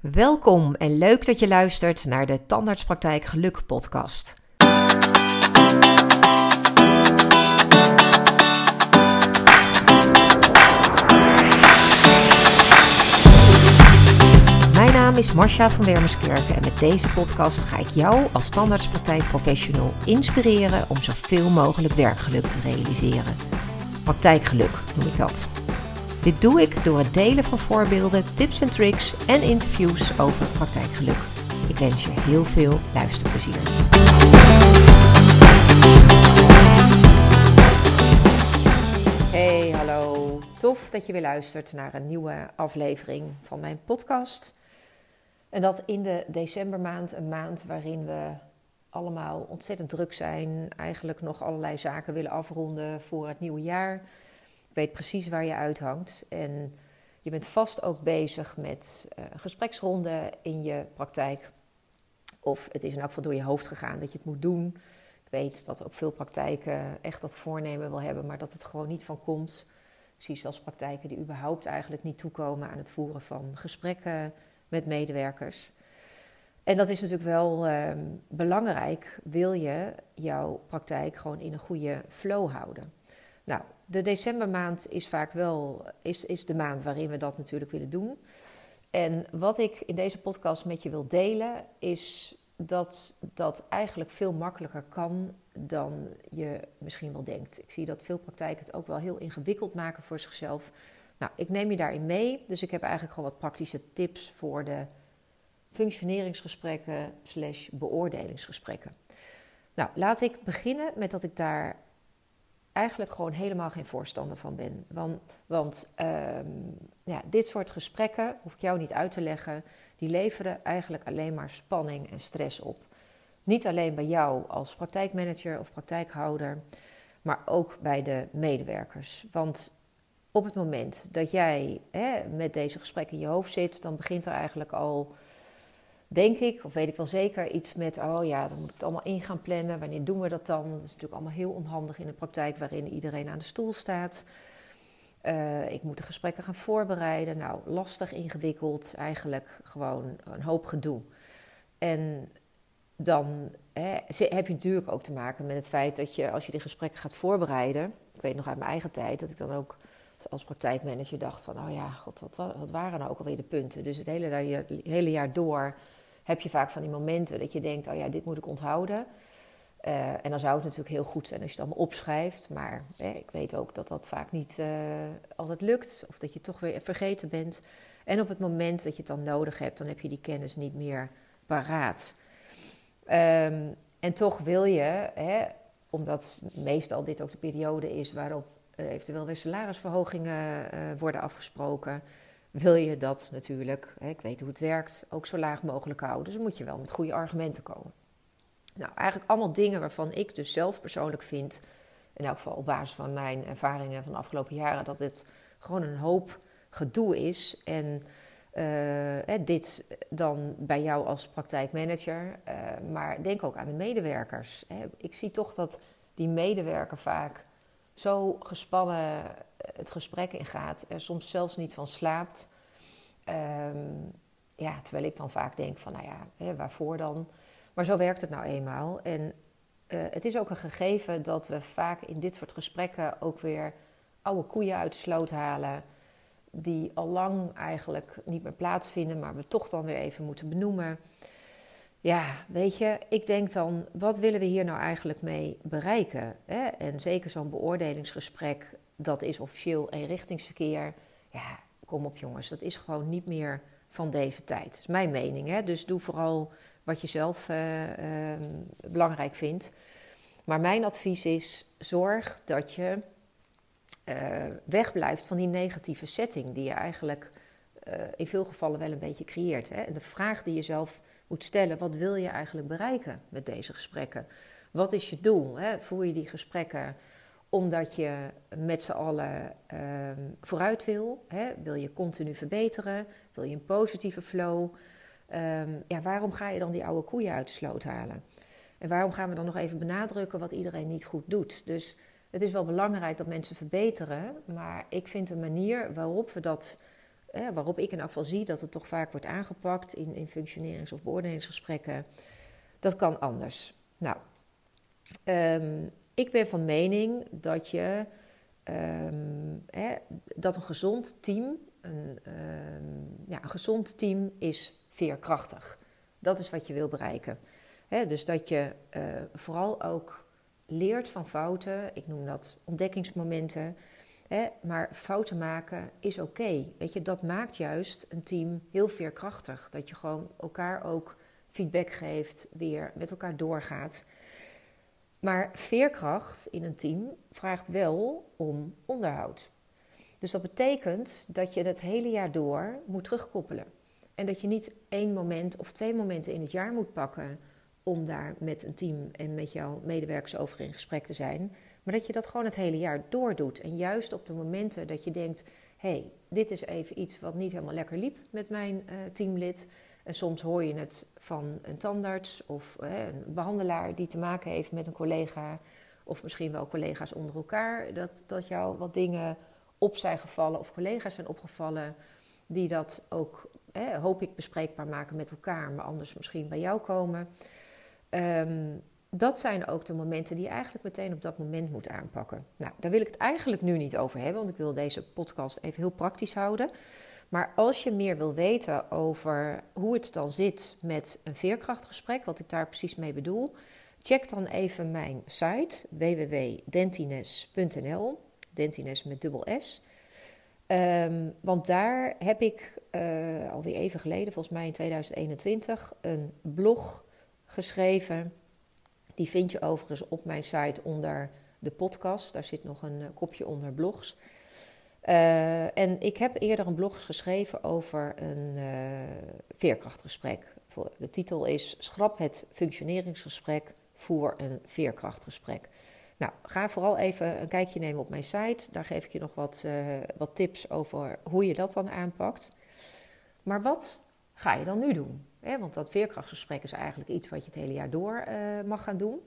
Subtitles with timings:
[0.00, 4.34] Welkom en leuk dat je luistert naar de Tandartspraktijk Geluk podcast.
[14.74, 19.92] Mijn naam is Marcia van Wermerskerken en met deze podcast ga ik jou als tandartspraktijkprofessional
[20.04, 23.36] inspireren om zoveel mogelijk werkgeluk te realiseren.
[24.04, 25.59] Praktijkgeluk noem ik dat.
[26.22, 31.16] Dit doe ik door het delen van voorbeelden, tips en tricks en interviews over praktijkgeluk.
[31.68, 33.60] Ik wens je heel veel luisterplezier.
[39.32, 40.38] Hey, hallo.
[40.58, 44.54] Tof dat je weer luistert naar een nieuwe aflevering van mijn podcast.
[45.48, 48.30] En dat in de decembermaand, een maand waarin we
[48.90, 54.02] allemaal ontzettend druk zijn, eigenlijk nog allerlei zaken willen afronden voor het nieuwe jaar
[54.72, 56.24] weet precies waar je uithangt.
[56.28, 56.74] En
[57.20, 61.52] je bent vast ook bezig met uh, gespreksronden in je praktijk.
[62.40, 64.76] Of het is in elk geval door je hoofd gegaan dat je het moet doen.
[65.24, 68.88] Ik weet dat ook veel praktijken echt dat voornemen wil hebben, maar dat het gewoon
[68.88, 69.66] niet van komt.
[70.16, 74.32] Ik zie zelfs praktijken die überhaupt eigenlijk niet toekomen aan het voeren van gesprekken
[74.68, 75.72] met medewerkers.
[76.64, 77.92] En dat is natuurlijk wel uh,
[78.28, 82.92] belangrijk, wil je jouw praktijk gewoon in een goede flow houden.
[83.44, 87.90] Nou, de decembermaand is vaak wel is, is de maand waarin we dat natuurlijk willen
[87.90, 88.18] doen.
[88.90, 94.32] En wat ik in deze podcast met je wil delen, is dat dat eigenlijk veel
[94.32, 97.58] makkelijker kan dan je misschien wel denkt.
[97.58, 100.72] Ik zie dat veel praktijken het ook wel heel ingewikkeld maken voor zichzelf.
[101.18, 102.44] Nou, ik neem je daarin mee.
[102.48, 104.86] Dus ik heb eigenlijk gewoon wat praktische tips voor de
[105.72, 108.96] functioneringsgesprekken slash beoordelingsgesprekken.
[109.74, 111.76] Nou, laat ik beginnen met dat ik daar
[112.72, 114.84] eigenlijk gewoon helemaal geen voorstander van ben.
[114.88, 116.46] Want, want ehm,
[117.04, 119.64] ja, dit soort gesprekken, hoef ik jou niet uit te leggen,
[119.96, 122.78] die leveren eigenlijk alleen maar spanning en stress op.
[123.44, 126.58] Niet alleen bij jou als praktijkmanager of praktijkhouder,
[127.22, 129.26] maar ook bij de medewerkers.
[129.32, 129.78] Want
[130.30, 134.26] op het moment dat jij hè, met deze gesprekken in je hoofd zit, dan begint
[134.26, 135.14] er eigenlijk al
[136.12, 138.82] denk ik, of weet ik wel zeker, iets met, oh ja, dan moet ik het
[138.82, 139.78] allemaal in gaan plannen.
[139.78, 140.70] Wanneer doen we dat dan?
[140.70, 144.24] Dat is natuurlijk allemaal heel onhandig in een praktijk waarin iedereen aan de stoel staat.
[145.22, 147.36] Uh, ik moet de gesprekken gaan voorbereiden.
[147.36, 151.00] Nou, lastig, ingewikkeld, eigenlijk gewoon een hoop gedoe.
[151.78, 152.28] En
[152.96, 156.52] dan hè, heb je natuurlijk ook te maken met het feit dat je, als je
[156.52, 157.94] die gesprekken gaat voorbereiden.
[158.14, 159.76] Ik weet nog uit mijn eigen tijd dat ik dan ook
[160.30, 163.82] als praktijkmanager dacht van, oh ja, god, wat, wat waren nou ook alweer de punten?
[163.82, 165.74] Dus het hele, hele jaar door
[166.30, 169.06] heb je vaak van die momenten dat je denkt: oh ja, dit moet ik onthouden.
[169.84, 172.48] Uh, en dan zou het natuurlijk heel goed zijn als je het allemaal opschrijft.
[172.48, 174.66] Maar ik weet ook dat dat vaak niet uh,
[175.36, 176.04] altijd lukt.
[176.08, 177.62] Of dat je toch weer vergeten bent.
[178.04, 180.56] En op het moment dat je het dan nodig hebt, dan heb je die kennis
[180.56, 181.10] niet meer
[181.46, 182.14] paraat.
[183.04, 185.44] Um, en toch wil je, hè,
[185.90, 188.46] omdat meestal dit ook de periode is waarop
[188.76, 192.02] uh, eventueel weer salarisverhogingen worden afgesproken
[192.50, 196.32] wil je dat natuurlijk, hè, ik weet hoe het werkt, ook zo laag mogelijk houden.
[196.32, 197.92] Dus moet je wel met goede argumenten komen.
[198.74, 201.60] Nou, eigenlijk allemaal dingen waarvan ik dus zelf persoonlijk vind,
[202.12, 205.26] in elk geval op basis van mijn ervaringen van de afgelopen jaren, dat dit
[205.58, 206.40] gewoon een hoop
[206.70, 207.62] gedoe is.
[207.64, 208.02] En
[208.54, 212.54] uh, dit dan bij jou als praktijkmanager, uh,
[212.90, 214.64] maar denk ook aan de medewerkers.
[214.96, 215.80] Ik zie toch dat
[216.14, 217.44] die medewerker vaak
[218.00, 219.22] zo gespannen
[219.56, 222.48] het gesprek ingaat, er soms zelfs niet van slaapt.
[223.24, 223.86] Ehm,
[224.56, 227.28] ja, terwijl ik dan vaak denk van, nou ja, hè, waarvoor dan?
[227.74, 229.00] Maar zo werkt het nou eenmaal.
[229.00, 229.20] En
[229.88, 233.74] uh, het is ook een gegeven dat we vaak in dit soort gesprekken ook weer
[234.22, 235.82] oude koeien uit de sloot halen.
[236.50, 240.98] Die al lang eigenlijk niet meer plaatsvinden, maar we toch dan weer even moeten benoemen.
[242.00, 246.36] Ja, weet je, ik denk dan, wat willen we hier nou eigenlijk mee bereiken?
[246.44, 246.66] Hè?
[246.66, 250.94] En zeker zo'n beoordelingsgesprek dat is officieel eenrichtingsverkeer.
[251.30, 254.64] Ja, kom op jongens, dat is gewoon niet meer van deze tijd.
[254.64, 255.48] Dat is mijn mening.
[255.48, 255.62] Hè?
[255.62, 256.52] Dus doe vooral
[256.84, 258.38] wat je zelf uh, uh,
[258.92, 259.72] belangrijk vindt.
[260.44, 262.98] Maar mijn advies is: zorg dat je
[264.04, 267.30] uh, wegblijft van die negatieve setting die je eigenlijk
[267.88, 269.68] uh, in veel gevallen wel een beetje creëert.
[269.68, 269.82] Hè?
[269.82, 273.72] En de vraag die je zelf moet stellen: wat wil je eigenlijk bereiken met deze
[273.72, 274.26] gesprekken?
[274.70, 275.58] Wat is je doel?
[275.58, 275.80] Hè?
[275.80, 276.96] Voer je die gesprekken
[277.48, 279.80] omdat je met z'n allen uh,
[280.40, 281.24] vooruit wil.
[281.28, 281.52] Hè?
[281.62, 283.06] Wil je continu verbeteren?
[283.32, 284.62] Wil je een positieve flow?
[284.62, 288.22] Um, ja, waarom ga je dan die oude koeien uit de sloot halen?
[288.78, 291.66] En waarom gaan we dan nog even benadrukken wat iedereen niet goed doet?
[291.66, 291.96] Dus
[292.30, 296.78] het is wel belangrijk dat mensen verbeteren, maar ik vind een manier waarop we dat
[297.32, 300.92] waarop ik in elk geval zie dat het toch vaak wordt aangepakt in, in functionerings-
[300.92, 302.06] of beoordelingsgesprekken,
[302.78, 303.74] dat kan anders.
[303.96, 304.16] Nou,
[305.24, 308.06] ehm, ik ben van mening dat je
[308.62, 309.56] ehm,
[310.36, 315.78] dat een gezond team, een, ehm, ja, een gezond team is veerkrachtig.
[316.18, 317.38] Dat is wat je wil bereiken.
[317.88, 319.02] dus dat je uh,
[319.34, 320.26] vooral ook
[320.66, 321.90] leert van fouten.
[321.94, 323.76] Ik noem dat ontdekkingsmomenten.
[324.62, 326.66] Maar fouten maken is oké.
[326.78, 329.68] Weet je, dat maakt juist een team heel veerkrachtig.
[329.70, 331.16] Dat je gewoon elkaar ook
[331.48, 334.04] feedback geeft, weer met elkaar doorgaat.
[335.20, 339.50] Maar veerkracht in een team vraagt wel om onderhoud.
[340.18, 343.66] Dus dat betekent dat je het hele jaar door moet terugkoppelen.
[344.14, 347.38] En dat je niet één moment of twee momenten in het jaar moet pakken
[347.82, 351.52] om daar met een team en met jouw medewerkers over in gesprek te zijn.
[351.82, 353.60] Maar dat je dat gewoon het hele jaar door doet.
[353.60, 355.44] En juist op de momenten dat je denkt:
[355.76, 359.70] hé, hey, dit is even iets wat niet helemaal lekker liep met mijn uh, teamlid.
[360.02, 364.50] En soms hoor je het van een tandarts of uh, een behandelaar die te maken
[364.50, 365.58] heeft met een collega.
[366.04, 367.94] Of misschien wel collega's onder elkaar.
[367.94, 369.36] Dat, dat jou wat dingen
[369.78, 371.94] op zijn gevallen of collega's zijn opgevallen.
[372.46, 373.50] Die dat ook,
[374.00, 375.70] hoop ik, bespreekbaar maken met elkaar.
[375.70, 377.28] Maar anders misschien bij jou komen.
[378.10, 382.46] Um, dat zijn ook de momenten die je eigenlijk meteen op dat moment moet aanpakken.
[382.56, 385.58] Nou, daar wil ik het eigenlijk nu niet over hebben, want ik wil deze podcast
[385.62, 386.70] even heel praktisch houden.
[387.28, 392.38] Maar als je meer wil weten over hoe het dan zit met een veerkrachtgesprek, wat
[392.38, 393.54] ik daar precies mee bedoel,
[393.98, 398.18] check dan even mijn site www.dentines.nl.
[398.50, 399.82] Dentines met dubbel S.
[400.66, 407.04] Um, want daar heb ik uh, alweer even geleden, volgens mij in 2021, een blog
[407.46, 408.32] geschreven
[409.20, 412.32] die vind je overigens op mijn site onder de podcast.
[412.32, 414.16] Daar zit nog een eh, kopje onder blogs.
[415.04, 418.64] Uh, en ik heb eerder een blog geschreven over een uh,
[419.56, 420.54] veerkrachtgesprek.
[420.98, 425.68] De titel is Schrap het functioneringsgesprek voor een veerkrachtgesprek.
[426.16, 428.68] Nou, ga vooral even een kijkje nemen op mijn site.
[428.72, 429.66] Daar geef ik je nog wat,
[430.16, 432.52] wat tips over hoe je dat dan aanpakt.
[433.42, 434.00] Maar wat
[434.34, 435.29] ga je dan nu doen?
[435.40, 438.96] Want dat veerkrachtgesprek is eigenlijk iets wat je het hele jaar door eh, mag gaan
[438.96, 439.20] doen.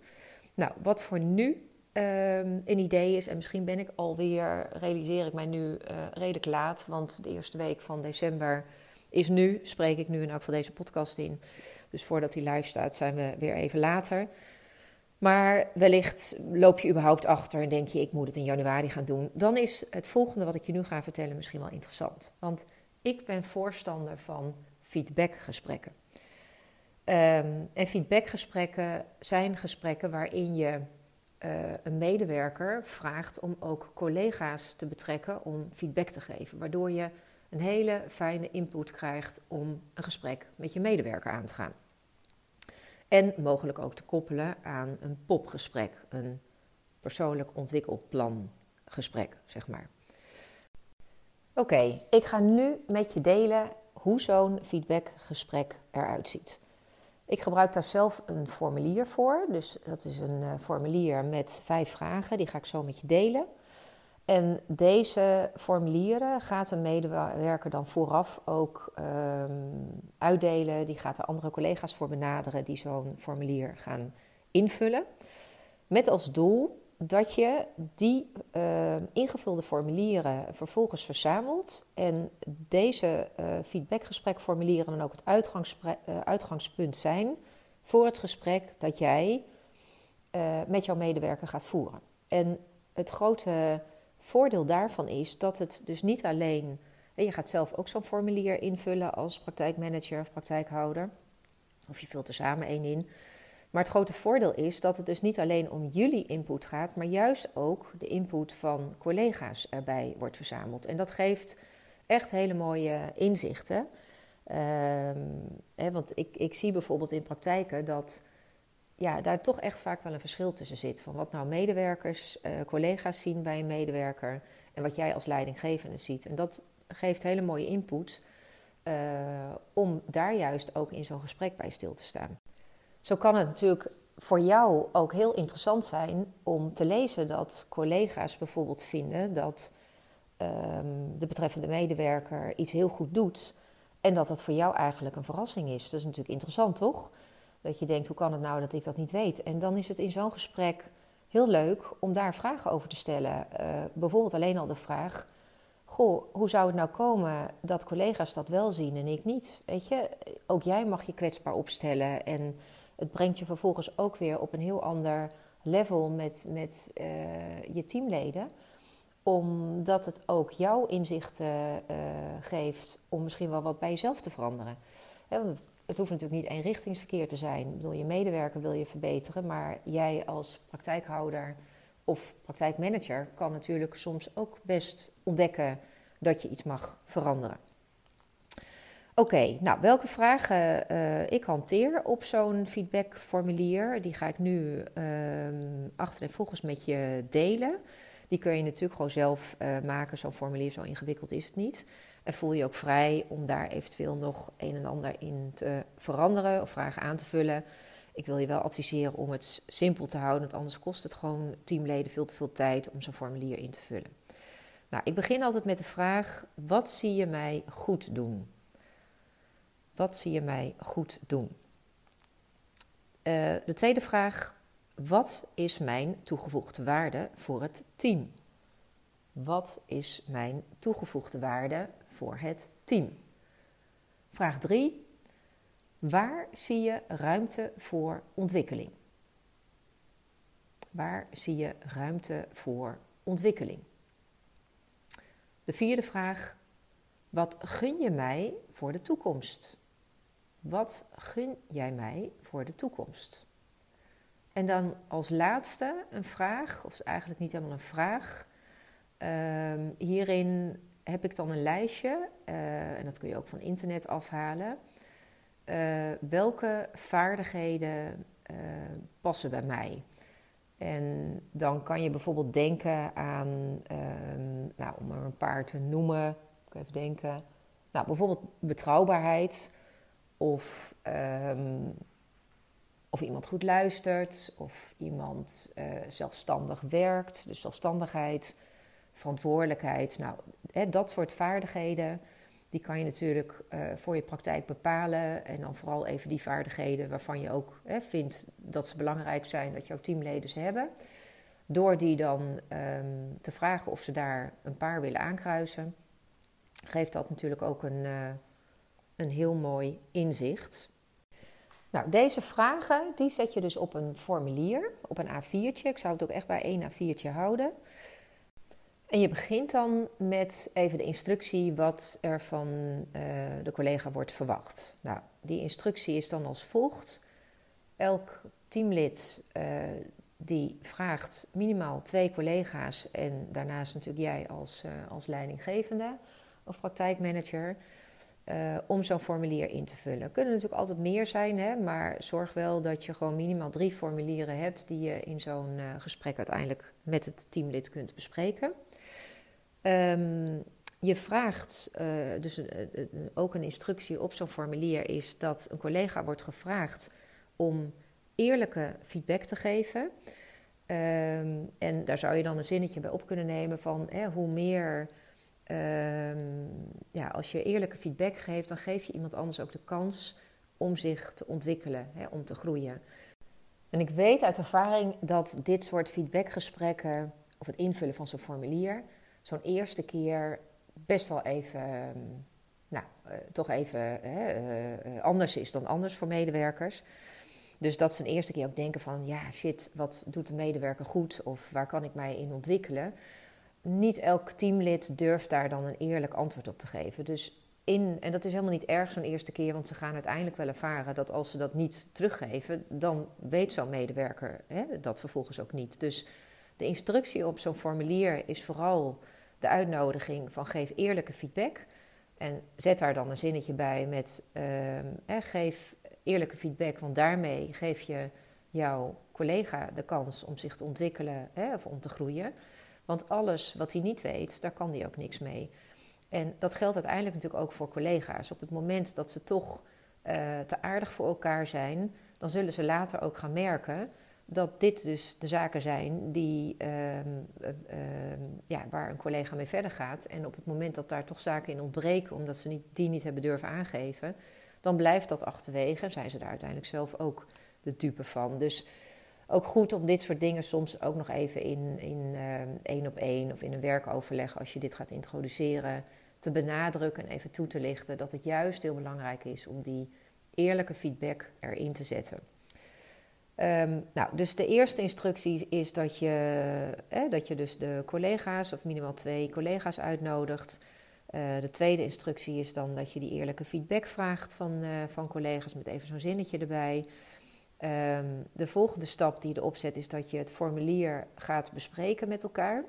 [0.53, 5.33] Nou, wat voor nu ehm, een idee is, en misschien ben ik alweer, realiseer ik
[5.33, 5.77] mij nu uh,
[6.11, 8.65] redelijk laat, want de eerste week van december
[9.09, 11.41] is nu, spreek ik nu in elk geval deze podcast in.
[11.89, 14.27] Dus voordat die live staat, zijn we weer even later.
[15.17, 19.05] Maar wellicht loop je überhaupt achter en denk je, ik moet het in januari gaan
[19.05, 19.29] doen.
[19.33, 22.33] Dan is het volgende wat ik je nu ga vertellen misschien wel interessant.
[22.39, 22.65] Want
[23.01, 25.91] ik ben voorstander van feedbackgesprekken.
[27.05, 30.81] Um, en feedbackgesprekken zijn gesprekken waarin je
[31.45, 36.57] uh, een medewerker vraagt om ook collega's te betrekken om feedback te geven.
[36.57, 37.09] Waardoor je
[37.49, 41.73] een hele fijne input krijgt om een gesprek met je medewerker aan te gaan.
[43.07, 46.41] En mogelijk ook te koppelen aan een popgesprek, een
[46.99, 48.51] persoonlijk ontwikkelplan
[48.85, 49.89] gesprek, zeg maar.
[51.53, 53.71] Oké, ik ga nu met je delen
[54.03, 56.59] hoe zo'n feedbackgesprek eruit ziet.
[57.25, 59.45] Ik gebruik daar zelf een formulier voor.
[59.49, 62.37] Dus dat is een uh, formulier met vijf vragen.
[62.37, 63.45] Die ga ik zo met je delen.
[64.25, 70.85] En deze formulieren gaat een medewerker dan vooraf ook um, uitdelen.
[70.85, 74.13] Die gaat er andere collega's voor benaderen die zo'n formulier gaan
[74.51, 75.03] invullen.
[75.87, 84.97] Met als doel dat je die uh, ingevulde formulieren vervolgens verzamelt en deze uh, feedbackgesprekformulieren
[84.97, 85.51] dan ook het
[85.85, 87.35] uh, uitgangspunt zijn
[87.83, 89.43] voor het gesprek dat jij
[90.67, 91.99] met jouw medewerker gaat voeren.
[92.27, 92.59] En
[92.93, 93.81] het grote
[94.19, 96.79] voordeel daarvan is dat het dus niet alleen,
[97.15, 101.09] je gaat zelf ook zo'n formulier invullen als praktijkmanager of praktijkhouder,
[101.89, 103.09] of je vult er samen één in.
[103.73, 107.05] Maar het grote voordeel is dat het dus niet alleen om jullie input gaat, maar
[107.05, 110.85] juist ook de input van collega's erbij wordt verzameld.
[110.85, 111.57] En dat geeft
[112.05, 113.77] echt hele mooie inzichten.
[113.77, 118.21] Um, hè, want ik, ik zie bijvoorbeeld in praktijken dat
[118.95, 121.01] ja, daar toch echt vaak wel een verschil tussen zit.
[121.01, 124.41] Van wat nou medewerkers, uh, collega's zien bij een medewerker
[124.73, 126.25] en wat jij als leidinggevende ziet.
[126.25, 128.23] En dat geeft hele mooie input
[128.83, 128.93] uh,
[129.73, 132.39] om daar juist ook in zo'n gesprek bij stil te staan.
[133.03, 138.37] Zo kan het natuurlijk voor jou ook heel interessant zijn om te lezen dat collega's
[138.37, 139.71] bijvoorbeeld vinden dat
[140.37, 143.53] um, de betreffende medewerker iets heel goed doet
[144.01, 145.83] en dat dat voor jou eigenlijk een verrassing is.
[145.83, 147.11] Dat is natuurlijk interessant, toch?
[147.61, 149.43] Dat je denkt, hoe kan het nou dat ik dat niet weet?
[149.43, 150.85] En dan is het in zo'n gesprek
[151.27, 153.47] heel leuk om daar vragen over te stellen.
[153.61, 155.27] Uh, bijvoorbeeld alleen al de vraag:
[155.85, 159.61] goh, hoe zou het nou komen dat collega's dat wel zien en ik niet?
[159.65, 160.09] Weet je,
[160.47, 162.55] ook jij mag je kwetsbaar opstellen en
[162.95, 165.31] het brengt je vervolgens ook weer op een heel ander
[165.61, 168.51] level met, met uh, je teamleden
[169.23, 171.97] omdat het ook jouw inzichten uh,
[172.39, 174.77] geeft om misschien wel wat bij jezelf te veranderen.
[175.27, 177.75] want het, hoeft natuurlijk niet eenrichtingsverkeer te zijn.
[177.75, 181.55] Bedoel, je medewerker wil je verbeteren, maar jij als praktijkhouder
[182.03, 185.79] of praktijkmanager kan natuurlijk soms ook best ontdekken
[186.19, 187.57] dat je iets mag veranderen.
[189.15, 195.03] Oké, nou welke vragen uh, ik hanteer op zo'n feedbackformulier, die ga ik nu uh,
[195.95, 197.79] achter en volgens met je delen.
[198.27, 200.17] Die kun je natuurlijk gewoon zelf uh, maken.
[200.17, 201.87] Zo'n formulier, zo ingewikkeld is het niet.
[202.23, 206.61] En voel je ook vrij om daar eventueel nog een en ander in te veranderen
[206.61, 207.63] of vragen aan te vullen.
[208.13, 211.55] Ik wil je wel adviseren om het simpel te houden, want anders kost het gewoon
[211.63, 214.11] teamleden veel te veel tijd om zo'n formulier in te vullen.
[214.89, 218.52] Nou, ik begin altijd met de vraag: wat zie je mij goed doen?
[219.95, 221.47] Wat zie je mij goed doen?
[223.23, 224.61] Uh, de tweede vraag:
[224.95, 228.31] wat is mijn toegevoegde waarde voor het team?
[229.31, 233.17] Wat is mijn toegevoegde waarde voor het team?
[234.31, 235.05] Vraag 3.
[235.99, 238.91] Waar zie je ruimte voor ontwikkeling?
[240.91, 243.79] Waar zie je ruimte voor ontwikkeling?
[245.63, 246.57] De vierde vraag.
[247.29, 249.77] Wat gun je mij voor de toekomst?
[250.63, 253.47] Wat gun jij mij voor de toekomst?
[254.53, 258.47] En dan als laatste een vraag, of eigenlijk niet helemaal een vraag.
[259.17, 264.07] Ehm, hierin heb ik dan een lijstje, uh, en dat kun je ook van internet
[264.07, 264.77] afhalen.
[265.65, 268.57] Uh, welke vaardigheden uh,
[269.21, 270.03] passen bij mij?
[270.77, 276.35] En dan kan je bijvoorbeeld denken aan, ehm, nou, om er een paar te noemen,
[276.67, 277.43] ik even denken.
[277.91, 279.69] Nou, bijvoorbeeld betrouwbaarheid
[280.43, 281.93] of um,
[283.09, 288.55] of iemand goed luistert, of iemand uh, zelfstandig werkt, dus zelfstandigheid,
[289.13, 290.17] verantwoordelijkheid.
[290.17, 290.35] Nou,
[290.71, 292.21] hè, dat soort vaardigheden,
[292.69, 295.45] die kan je natuurlijk uh, voor je praktijk bepalen.
[295.45, 299.73] En dan vooral even die vaardigheden waarvan je ook hè, vindt dat ze belangrijk zijn,
[299.73, 300.89] dat jouw teamleden ze hebben.
[301.65, 305.95] Door die dan um, te vragen of ze daar een paar willen aankruisen,
[306.85, 308.29] geeft dat natuurlijk ook een, uh,
[309.15, 310.89] een heel mooi inzicht.
[311.89, 315.83] Nou, deze vragen die zet je dus op een formulier, op een A4'tje.
[315.83, 317.71] Ik zou het ook echt bij één A4'tje houden.
[319.05, 323.21] En je begint dan met even de instructie wat er van uh,
[323.63, 324.95] de collega wordt verwacht.
[325.01, 327.25] Nou, die instructie is dan als volgt.
[327.95, 329.63] Elk teamlid uh,
[330.37, 336.17] die vraagt minimaal twee collega's en daarnaast natuurlijk jij als, uh, als leidinggevende
[336.63, 337.77] of praktijkmanager
[338.45, 340.31] uh, om zo'n formulier in te vullen.
[340.31, 344.57] Kunnen natuurlijk altijd meer zijn, hè, maar zorg wel dat je gewoon minimaal drie formulieren
[344.57, 348.73] hebt die je in zo'n uh, gesprek uiteindelijk met het teamlid kunt bespreken.
[349.81, 350.63] Um,
[350.99, 352.07] je vraagt, uh,
[352.39, 352.61] dus
[353.33, 357.11] ook een instructie op zo'n formulier is dat een collega wordt gevraagd
[357.55, 357.93] om
[358.35, 360.01] eerlijke feedback te geven.
[360.01, 364.47] Um, en daar zou je dan een zinnetje bij op kunnen nemen van hè, hoe
[364.47, 365.07] meer
[365.67, 366.69] um,
[367.11, 370.37] ja, als je eerlijke feedback geeft, dan geef je iemand anders ook de kans
[370.77, 373.01] om zich te ontwikkelen, hè, om te groeien.
[373.89, 379.03] En ik weet uit ervaring dat dit soort feedbackgesprekken, of het invullen van zo'n formulier,
[379.41, 380.59] zo'n eerste keer
[380.93, 382.19] best wel even, ehm,
[382.87, 384.59] nou, uh, toch even hè,
[385.05, 387.03] uh, anders is dan anders voor medewerkers.
[387.77, 391.05] Dus dat ze een eerste keer ook denken van, ja shit, wat doet de medewerker
[391.05, 393.13] goed of waar kan ik mij in ontwikkelen?
[393.83, 397.25] Niet elk teamlid durft daar dan een eerlijk antwoord op te geven.
[397.25, 400.57] Dus in, en dat is helemaal niet erg zo'n eerste keer, want ze gaan uiteindelijk
[400.57, 405.59] wel ervaren dat als ze dat niet teruggeven, dan weet zo'n medewerker hè, dat vervolgens
[405.59, 405.99] ook niet.
[405.99, 406.27] Dus
[406.77, 409.19] de instructie op zo'n formulier is vooral
[409.59, 411.85] de uitnodiging van geef eerlijke feedback.
[412.37, 418.01] En zet daar dan een zinnetje bij met eh, geef eerlijke feedback, want daarmee geef
[418.01, 418.25] je
[418.69, 422.53] jouw collega de kans om zich te ontwikkelen hè, of om te groeien.
[423.05, 425.69] Want alles wat hij niet weet, daar kan hij ook niks mee.
[426.29, 428.51] En dat geldt uiteindelijk natuurlijk ook voor collega's.
[428.51, 429.81] Op het moment dat ze toch
[430.23, 434.11] uh, te aardig voor elkaar zijn, dan zullen ze later ook gaan merken
[434.45, 437.25] dat dit dus de zaken zijn die, uh, uh,
[438.65, 440.25] ja, waar een collega mee verder gaat.
[440.25, 443.23] En op het moment dat daar toch zaken in ontbreken, omdat ze niet, die niet
[443.23, 444.35] hebben durven aangeven,
[444.81, 447.45] dan blijft dat achterwege en zijn ze daar uiteindelijk zelf ook
[447.81, 448.57] de dupe van.
[448.57, 448.87] Dus
[449.53, 453.17] ook goed om dit soort dingen soms ook nog even in, in uh, één op
[453.17, 456.03] één of in een werkoverleg, als je dit gaat introduceren,
[456.39, 460.09] te benadrukken en even toe te lichten dat het juist heel belangrijk is om die
[460.53, 462.39] eerlijke feedback erin te zetten.
[463.55, 466.89] Ehm, nou, dus de eerste instructie is dat je,
[467.29, 470.79] dat je dus de collega's, of minimaal twee collega's uitnodigt.
[471.29, 475.27] Uh, de tweede instructie is dan dat je die eerlijke feedback vraagt van, uh, van
[475.27, 477.05] collega's met even zo'n zinnetje erbij.
[477.83, 482.27] Um, de volgende stap die je erop zet is dat je het formulier gaat bespreken
[482.27, 482.83] met elkaar.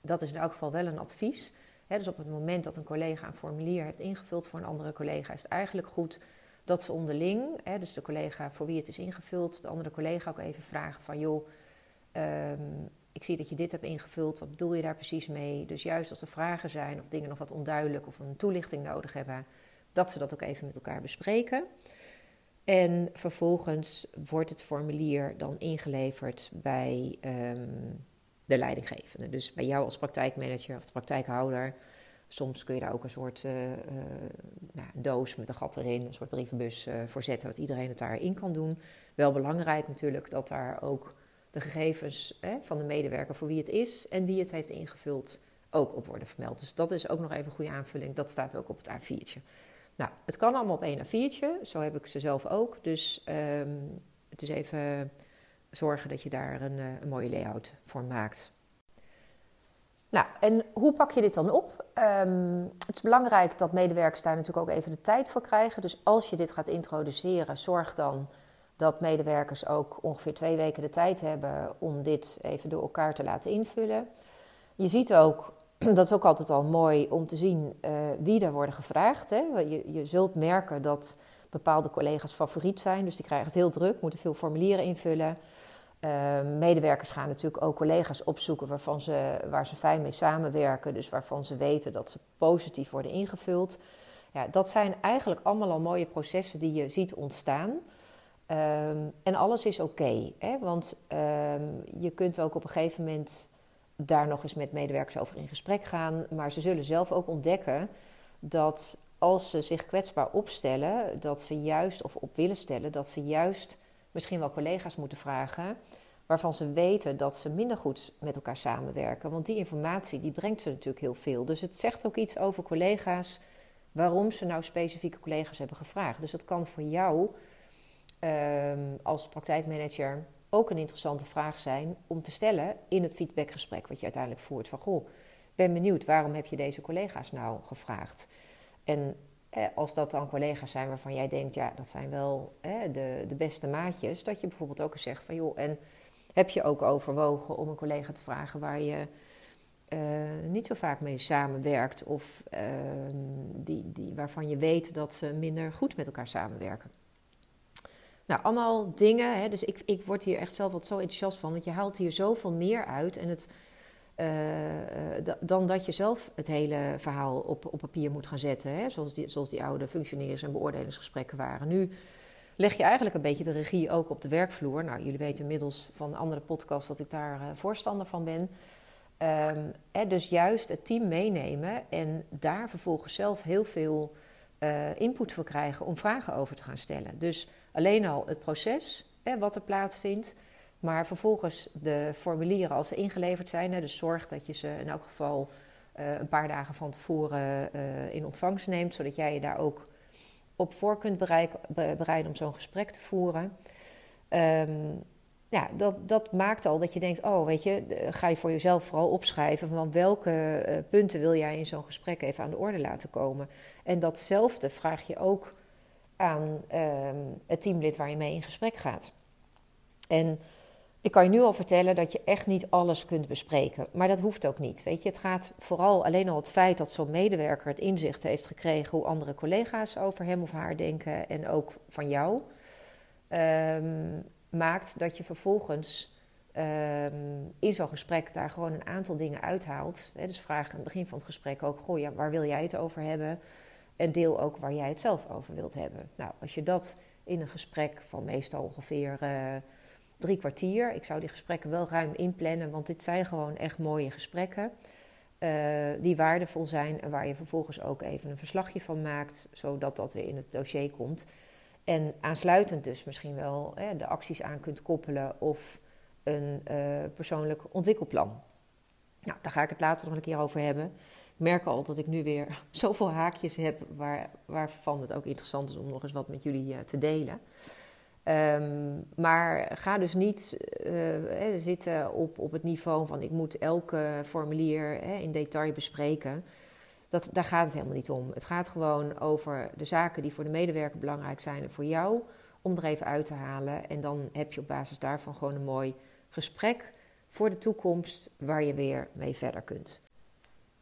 [0.00, 1.52] Dat is in elk geval wel een advies.
[1.86, 5.32] dus op het moment dat een collega een formulier heeft ingevuld voor een andere collega,
[5.32, 6.20] is het eigenlijk goed
[6.64, 10.30] dat ze onderling, hè, dus de collega voor wie het is ingevuld, de andere collega
[10.30, 11.48] ook even vraagt van joh,
[12.12, 15.66] um, ik zie dat je dit hebt ingevuld, wat bedoel je daar precies mee?
[15.66, 19.12] Dus juist als er vragen zijn of dingen nog wat onduidelijk of een toelichting nodig
[19.12, 19.46] hebben,
[19.92, 21.64] dat ze dat ook even met elkaar bespreken.
[22.68, 28.04] En vervolgens wordt het formulier dan ingeleverd bij um,
[28.44, 29.28] de leidinggevende.
[29.28, 31.74] Dus bij jou als praktijkmanager of de praktijkhouder.
[32.26, 33.76] Soms kun je daar ook een soort uh, uh,
[34.72, 37.98] nou, doos met een gat erin, een soort brievenbus uh, voor zetten, wat iedereen het
[37.98, 38.78] daarin kan doen.
[39.14, 41.14] Wel belangrijk natuurlijk dat daar ook
[41.50, 45.40] de gegevens hè, van de medewerker voor wie het is en wie het heeft ingevuld
[45.70, 46.60] ook op worden vermeld.
[46.60, 48.14] Dus dat is ook nog even een goede aanvulling.
[48.14, 49.40] Dat staat ook op het A4'tje.
[49.98, 51.60] Nou, het kan allemaal op één A4'tje.
[51.62, 52.78] Zo heb ik ze zelf ook.
[52.82, 55.12] Dus um, het is even
[55.70, 58.52] zorgen dat je daar een, een mooie layout voor maakt.
[60.08, 61.84] Nou, en hoe pak je dit dan op?
[61.94, 65.82] Um, het is belangrijk dat medewerkers daar natuurlijk ook even de tijd voor krijgen.
[65.82, 68.28] Dus als je dit gaat introduceren, zorg dan
[68.76, 73.24] dat medewerkers ook ongeveer twee weken de tijd hebben om dit even door elkaar te
[73.24, 74.08] laten invullen.
[74.74, 75.52] Je ziet ook,
[75.94, 79.30] dat is ook altijd al mooi om te zien uh, wie er worden gevraagd.
[79.30, 79.42] Hè.
[79.58, 81.16] Je, je zult merken dat
[81.50, 85.36] bepaalde collega's favoriet zijn, dus die krijgen het heel druk, moeten veel formulieren invullen.
[86.00, 91.08] Uh, medewerkers gaan natuurlijk ook collega's opzoeken waarvan ze, waar ze fijn mee samenwerken, dus
[91.08, 93.78] waarvan ze weten dat ze positief worden ingevuld.
[94.32, 97.68] Ja, dat zijn eigenlijk allemaal al mooie processen die je ziet ontstaan.
[97.70, 103.48] Um, en alles is oké, want um, je kunt ook op een gegeven moment
[104.02, 106.26] daar nog eens met medewerkers over in gesprek gaan.
[106.30, 107.88] Maar ze zullen zelf ook ontdekken
[108.38, 113.24] dat als ze zich kwetsbaar opstellen, dat ze juist, of op willen stellen, dat ze
[113.24, 113.76] juist
[114.10, 115.76] misschien wel collega's moeten vragen
[116.26, 119.30] waarvan ze weten dat ze minder goed met elkaar samenwerken.
[119.30, 121.44] Want die informatie die brengt ze natuurlijk heel veel.
[121.44, 123.40] Dus het zegt ook iets over collega's,
[123.92, 126.20] waarom ze nou specifieke collega's hebben gevraagd.
[126.20, 127.28] Dus dat kan voor jou
[128.20, 133.98] um, als praktijkmanager ook een interessante vraag zijn om te stellen in het feedbackgesprek wat
[133.98, 134.68] je uiteindelijk voert.
[134.68, 135.08] Van goh,
[135.54, 138.28] ben benieuwd, waarom heb je deze collega's nou gevraagd?
[138.84, 139.16] En
[139.50, 143.24] eh, als dat dan collega's zijn waarvan jij denkt, ja, dat zijn wel eh, de,
[143.28, 145.78] de beste maatjes, dat je bijvoorbeeld ook eens zegt van joh, en
[146.32, 149.06] heb je ook overwogen om een collega te vragen waar je
[149.88, 150.00] uh,
[150.50, 152.60] niet zo vaak mee samenwerkt of uh,
[153.54, 156.90] die, die, waarvan je weet dat ze minder goed met elkaar samenwerken?
[158.28, 159.40] Nou, allemaal dingen.
[159.40, 161.96] Hè, dus ik, ik word hier echt zelf wat zo enthousiast van, want je haalt
[161.96, 163.16] hier zoveel meer uit.
[163.16, 163.48] En het,
[164.16, 168.72] uh, dan dat je zelf het hele verhaal op, op papier moet gaan zetten.
[168.72, 171.68] Hè, zoals, die, zoals die oude functioneers- en beoordelingsgesprekken waren.
[171.68, 171.90] Nu
[172.56, 174.84] leg je eigenlijk een beetje de regie ook op de werkvloer.
[174.84, 178.50] Nou, jullie weten inmiddels van andere podcasts dat ik daar uh, voorstander van ben.
[179.22, 184.12] Um, hè, dus juist het team meenemen en daar vervolgens zelf heel veel
[184.94, 187.18] input voor krijgen om vragen over te gaan stellen.
[187.18, 189.06] Dus alleen al het proces,
[189.38, 190.36] wat er plaatsvindt,
[190.80, 193.72] maar vervolgens de formulieren als ze ingeleverd zijn.
[193.72, 195.48] Hè, dus zorg dat je ze in elk geval
[195.98, 199.88] uh, een paar dagen van tevoren uh, in ontvangst neemt, zodat jij je daar ook
[200.56, 201.18] op voor kunt
[201.96, 203.56] bereiden om zo'n gesprek te voeren.
[204.28, 205.02] Um,
[205.48, 208.84] ja, dat, dat maakt al dat je denkt, oh weet je, ga je voor jezelf
[208.84, 212.78] vooral opschrijven van welke uh, punten wil jij in zo'n gesprek even aan de orde
[212.78, 213.48] laten komen.
[213.84, 215.54] En datzelfde vraag je ook
[216.18, 216.80] aan uh,
[217.46, 219.12] het teamlid waar je mee in gesprek gaat.
[220.08, 220.38] En
[221.00, 223.86] ik kan je nu al vertellen dat je echt niet alles kunt bespreken.
[223.92, 224.82] Maar dat hoeft ook niet.
[224.82, 228.46] Weet je, het gaat vooral alleen al het feit dat zo'n medewerker het inzicht heeft
[228.46, 232.40] gekregen hoe andere collega's over hem of haar denken en ook van jou.
[233.28, 236.16] Um, maakt dat je vervolgens
[236.56, 240.12] um, in zo'n gesprek daar gewoon een aantal dingen uithaalt.
[240.16, 242.62] Hè, dus vraag aan het begin van het gesprek ook: Goh, ja, waar wil jij
[242.62, 243.40] het over hebben?
[243.98, 246.10] En deel ook waar jij het zelf over wilt hebben.
[246.14, 249.56] Nou, als je dat in een gesprek van meestal ongeveer uh,
[250.16, 250.94] drie kwartier.
[250.94, 254.72] Ik zou die gesprekken wel ruim inplannen, want dit zijn gewoon echt mooie gesprekken.
[255.38, 259.96] Uh, die waardevol zijn en waar je vervolgens ook even een verslagje van maakt, zodat
[259.96, 261.26] dat weer in het dossier komt.
[261.84, 265.80] En aansluitend dus misschien wel hè, de acties aan kunt koppelen of
[266.22, 266.62] een
[267.14, 268.42] persoonlijk ontwikkelplan.
[269.24, 270.84] Nou, daar ga ik het later nog een keer over hebben.
[270.84, 275.70] Ik merk al dat ik nu weer zoveel haakjes heb waar, waarvan het ook interessant
[275.70, 277.40] is om nog eens wat met jullie uh, te delen.
[278.24, 280.94] Um, maar ga dus niet uh,
[281.56, 286.44] zitten op, op het niveau van ik moet elke formulier in detail bespreken.
[287.08, 288.30] Dat, daar gaat het helemaal niet om.
[288.34, 292.22] Het gaat gewoon over de zaken die voor de medewerker belangrijk zijn en voor jou,
[292.62, 293.88] om er even uit te halen.
[293.88, 295.94] En dan heb je op basis daarvan gewoon een mooi
[296.28, 296.92] gesprek
[297.30, 300.00] voor de toekomst waar je weer mee verder kunt.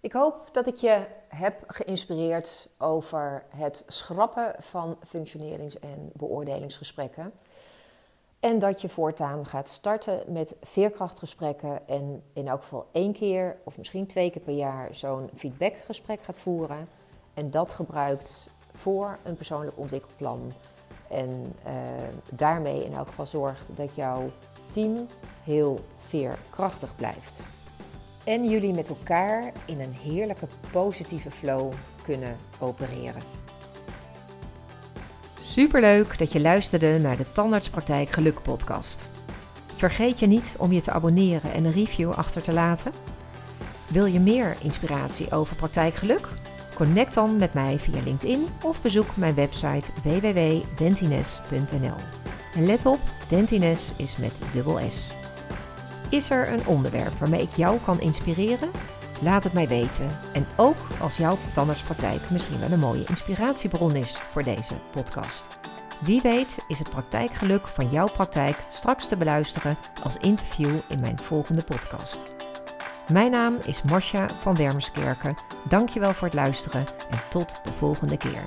[0.00, 7.32] Ik hoop dat ik je heb geïnspireerd over het schrappen van functionerings- en beoordelingsgesprekken.
[8.40, 13.78] En dat je voortaan gaat starten met veerkrachtgesprekken en in elk geval één keer of
[13.78, 16.88] misschien twee keer per jaar zo'n feedbackgesprek gaat voeren.
[17.34, 20.52] En dat gebruikt voor een persoonlijk ontwikkelplan.
[21.08, 21.72] En uh,
[22.32, 24.30] daarmee in elk geval zorgt dat jouw
[24.68, 25.06] team
[25.44, 27.42] heel veerkrachtig blijft.
[28.24, 33.22] En jullie met elkaar in een heerlijke positieve flow kunnen opereren.
[35.38, 39.08] Superleuk dat je luisterde naar de Tandartspraktijk Geluk podcast.
[39.76, 42.92] Vergeet je niet om je te abonneren en een review achter te laten.
[43.86, 46.28] Wil je meer inspiratie over praktijkgeluk?
[46.74, 51.96] Connect dan met mij via LinkedIn of bezoek mijn website www.dentines.nl.
[52.56, 55.08] En let op, Dentines is met dubbel S.
[56.10, 58.70] Is er een onderwerp waarmee ik jou kan inspireren?
[59.22, 60.08] Laat het mij weten.
[60.32, 65.58] En ook als jouw tandartspraktijk misschien wel een mooie inspiratiebron is voor deze podcast.
[66.04, 71.18] Wie weet is het praktijkgeluk van jouw praktijk straks te beluisteren als interview in mijn
[71.18, 72.34] volgende podcast.
[73.12, 75.36] Mijn naam is Marcia van Wermerskerken.
[75.68, 78.42] Dankjewel voor het luisteren en tot de volgende keer.